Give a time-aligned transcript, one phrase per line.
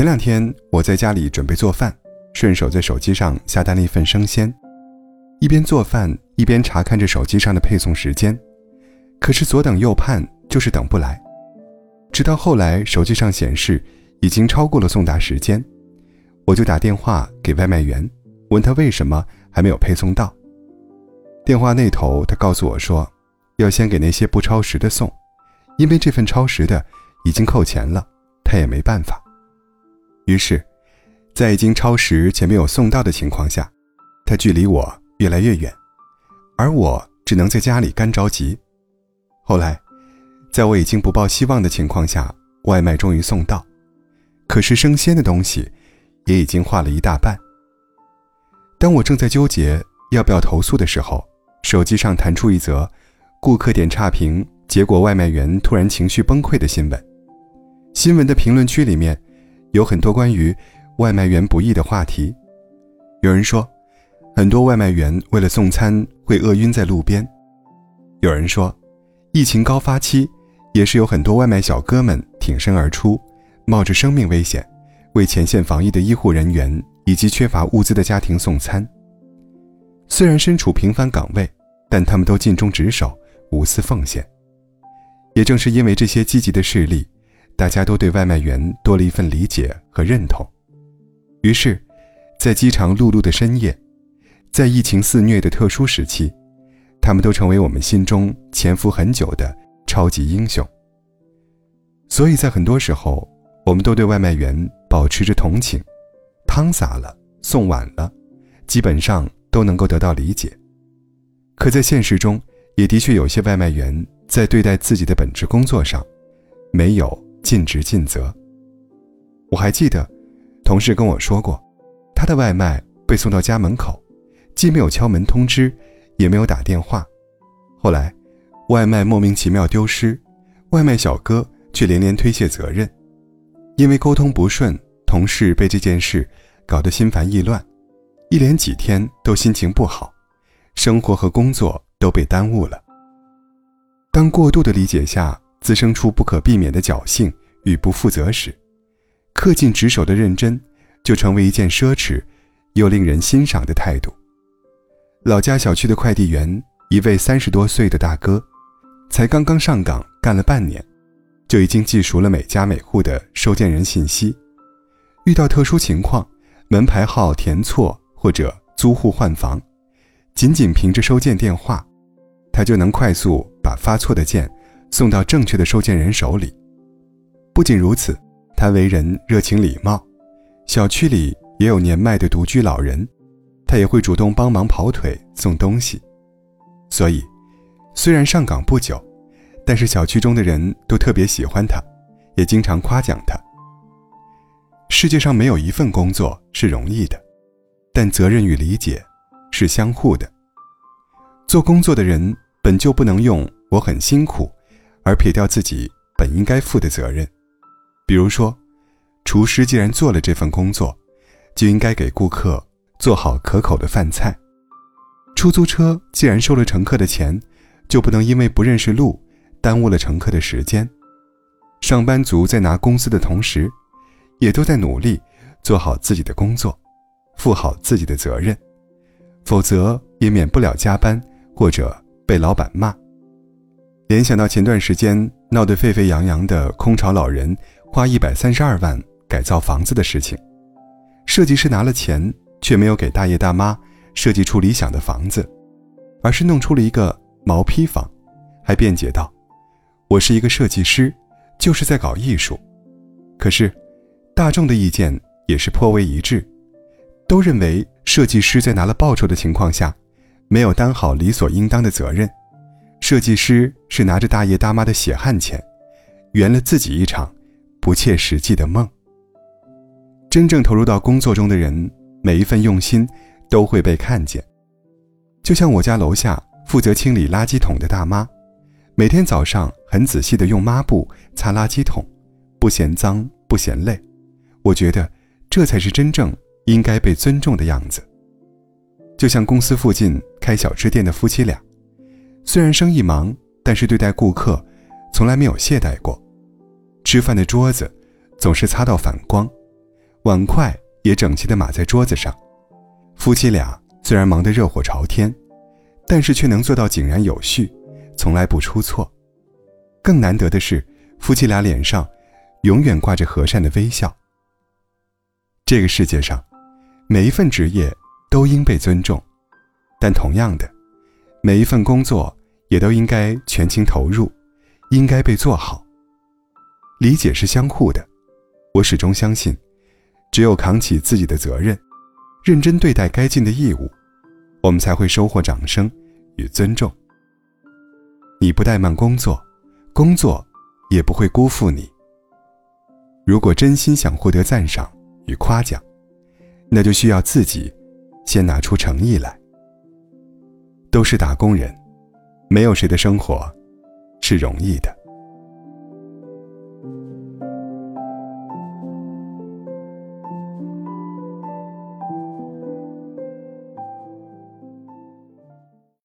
[0.00, 1.94] 前两天我在家里准备做饭，
[2.32, 4.50] 顺手在手机上下单了一份生鲜，
[5.42, 8.34] 一边做饭一边查看着手机上的配送时间，
[9.20, 11.20] 可是左等右盼就是等不来，
[12.10, 13.84] 直到后来手机上显示
[14.22, 15.62] 已经超过了送达时间，
[16.46, 18.10] 我就打电话给外卖员，
[18.48, 20.34] 问他为什么还没有配送到。
[21.44, 23.06] 电话那头他告诉我说，
[23.58, 25.12] 要先给那些不超时的送，
[25.76, 26.82] 因为这份超时的
[27.26, 28.02] 已经扣钱了，
[28.42, 29.19] 他也没办法。
[30.30, 30.64] 于是，
[31.34, 33.68] 在已经超时且没有送到的情况下，
[34.24, 35.72] 他距离我越来越远，
[36.56, 38.56] 而我只能在家里干着急。
[39.42, 39.80] 后来，
[40.52, 42.32] 在我已经不抱希望的情况下，
[42.64, 43.66] 外卖终于送到，
[44.46, 45.68] 可是生鲜的东西
[46.26, 47.36] 也已经化了一大半。
[48.78, 51.24] 当我正在纠结要不要投诉的时候，
[51.64, 52.88] 手机上弹出一则
[53.40, 57.06] 顾客点差评，结果外卖员突然情绪崩溃的新闻。
[57.94, 59.20] 新闻的评论区里面。
[59.72, 60.54] 有很多关于
[60.98, 62.34] 外卖员不易的话题。
[63.22, 63.68] 有人说，
[64.34, 67.22] 很多外卖员为了送餐会饿晕在路边；
[68.20, 68.74] 有人说，
[69.32, 70.28] 疫情高发期
[70.74, 73.20] 也是有很多外卖小哥们挺身而出，
[73.66, 74.66] 冒着生命危险，
[75.14, 78.86] 为前线防疫的医护人员以及缺乏物资的家庭送餐。
[80.08, 81.48] 虽然身处平凡岗位，
[81.88, 83.16] 但他们都尽忠职守，
[83.52, 84.26] 无私奉献。
[85.34, 87.06] 也正是因为这些积极的事例。
[87.60, 90.42] 大家都对外卖员多了一份理解和认同，
[91.42, 91.78] 于是，
[92.38, 93.78] 在饥肠辘辘的深夜，
[94.50, 96.32] 在疫情肆虐的特殊时期，
[97.02, 99.54] 他们都成为我们心中潜伏很久的
[99.86, 100.66] 超级英雄。
[102.08, 103.28] 所以在很多时候，
[103.66, 104.56] 我们都对外卖员
[104.88, 105.78] 保持着同情，
[106.46, 108.10] 汤洒了，送晚了，
[108.66, 110.50] 基本上都能够得到理解。
[111.56, 112.40] 可在现实中，
[112.76, 113.94] 也的确有些外卖员
[114.26, 116.02] 在对待自己的本职工作上，
[116.72, 117.29] 没有。
[117.42, 118.34] 尽职尽责。
[119.50, 120.08] 我还记得，
[120.64, 121.60] 同事跟我说过，
[122.14, 124.00] 他的外卖被送到家门口，
[124.54, 125.74] 既没有敲门通知，
[126.16, 127.04] 也没有打电话。
[127.78, 128.14] 后来，
[128.68, 130.20] 外卖莫名其妙丢失，
[130.70, 132.88] 外卖小哥却连连推卸责任。
[133.76, 136.28] 因为沟通不顺，同事被这件事
[136.66, 137.64] 搞得心烦意乱，
[138.30, 140.12] 一连几天都心情不好，
[140.74, 142.80] 生活和工作都被耽误了。
[144.12, 147.32] 当过度的理解下，滋生出不可避免的侥幸
[147.64, 148.54] 与不负责时，
[149.34, 150.60] 恪尽职守的认真
[151.04, 152.22] 就成为一件奢侈
[152.74, 154.14] 又令人欣赏的态度。
[155.24, 158.42] 老家小区的快递员，一位三十多岁的大哥，
[159.10, 160.82] 才刚刚上岗干了半年，
[161.46, 164.34] 就已经记熟了每家每户的收件人信息。
[165.26, 166.26] 遇到特殊情况，
[166.68, 169.60] 门牌号填错或者租户换房，
[170.34, 171.86] 仅仅凭着收件电话，
[172.50, 174.50] 他就能快速把发错的件。
[174.90, 176.54] 送到正确的收件人手里。
[177.54, 178.16] 不仅如此，
[178.56, 180.02] 他为人热情礼貌，
[180.66, 183.06] 小区里也有年迈的独居老人，
[183.66, 186.00] 他也会主动帮忙跑腿送东西。
[186.90, 187.22] 所以，
[187.94, 189.02] 虽然上岗不久，
[189.64, 191.82] 但是小区中的人都特别喜欢他，
[192.36, 193.38] 也经常夸奖他。
[194.88, 197.20] 世界上没有一份工作是容易的，
[197.92, 199.02] 但责任与理解
[199.52, 200.30] 是相互的。
[201.46, 204.50] 做工作的人本就不能用“我很辛苦”。
[205.02, 207.26] 而撇掉自己本应该负的责任，
[208.06, 208.56] 比如说，
[209.24, 210.96] 厨师既然做了这份工作，
[211.54, 212.62] 就应该给顾客
[212.98, 214.32] 做好可口的饭菜；
[215.34, 217.40] 出租车既然收了乘客的钱，
[217.88, 219.20] 就不能因为不认识路，
[219.60, 220.88] 耽误了乘客的时间。
[221.80, 223.70] 上班族在拿工资的同时，
[224.38, 225.20] 也都在努力
[225.62, 226.78] 做好自己的工作，
[227.36, 228.56] 负好自己的责任，
[229.44, 231.20] 否则也免不了加班
[231.56, 231.96] 或者
[232.26, 232.94] 被老板骂。
[234.10, 237.56] 联想到前段时间闹得沸沸扬扬的空巢老人
[237.92, 240.36] 花一百三十二万改造房子的事情，
[241.26, 243.78] 设计师拿了钱却没有给大爷大妈
[244.14, 245.48] 设计出理想的房子，
[246.24, 248.04] 而是弄出了一个毛坯房，
[248.64, 249.32] 还辩解道
[250.10, 251.14] ：“我是一个设计师，
[251.56, 252.58] 就是在搞艺术。”
[253.38, 253.72] 可是，
[254.34, 255.16] 大众的意见
[255.46, 256.44] 也是颇为一致，
[257.28, 259.94] 都认为设计师在拿了报酬的情况下，
[260.48, 262.28] 没有担好理所应当的责任。
[263.10, 265.60] 设计师是拿着大爷大妈的血汗钱，
[266.34, 267.28] 圆了自己一场
[267.80, 268.88] 不切实际的梦。
[270.30, 271.90] 真正投入到工作中的人，
[272.22, 273.04] 每一份用心
[273.48, 274.40] 都会被看见。
[275.42, 278.24] 就像我家楼下负责清理垃圾桶的大妈，
[278.94, 282.06] 每天早上很仔细地用抹布擦垃圾桶，
[282.60, 284.00] 不嫌脏不嫌累。
[284.62, 285.10] 我觉得
[285.50, 286.32] 这才是真正
[286.66, 288.00] 应该被尊重的样子。
[289.18, 291.60] 就像公司附近开小吃店的夫妻俩。
[292.52, 293.32] 虽然生意忙，
[293.62, 294.60] 但是对待顾客
[295.14, 296.20] 从来没有懈怠过。
[297.04, 297.88] 吃饭的桌子
[298.40, 299.48] 总是擦到反光，
[300.24, 302.36] 碗筷也整齐地码在桌子上。
[303.14, 305.32] 夫妻俩虽然忙得热火朝天，
[306.08, 307.72] 但是却能做到井然有序，
[308.16, 309.08] 从来不出错。
[310.02, 310.84] 更难得的是，
[311.20, 312.04] 夫妻俩脸上
[312.64, 314.12] 永远挂着和善的微笑。
[315.64, 316.44] 这个世界上，
[317.08, 317.96] 每一份职业
[318.28, 319.22] 都应被尊重，
[320.00, 320.68] 但同样的，
[321.44, 322.36] 每一份工作
[322.70, 324.30] 也都应该全情投入，
[324.90, 325.84] 应该被做好。
[327.00, 328.06] 理解是相互的，
[328.72, 329.56] 我始终相信，
[330.32, 331.78] 只有扛起自己的责任，
[332.44, 333.90] 认真对待该尽的义务，
[334.62, 335.90] 我们才会收获掌声
[336.36, 336.90] 与尊重。
[338.40, 339.42] 你不怠慢工作，
[339.92, 340.46] 工作
[340.90, 341.90] 也不会辜负你。
[343.26, 344.90] 如果真心想获得赞赏
[345.26, 345.82] 与夸奖，
[346.70, 347.72] 那就需要自己
[348.26, 349.38] 先拿出诚意来。
[350.90, 351.74] 都是打工人，
[352.52, 353.48] 没有谁的生活
[354.20, 354.99] 是容易的。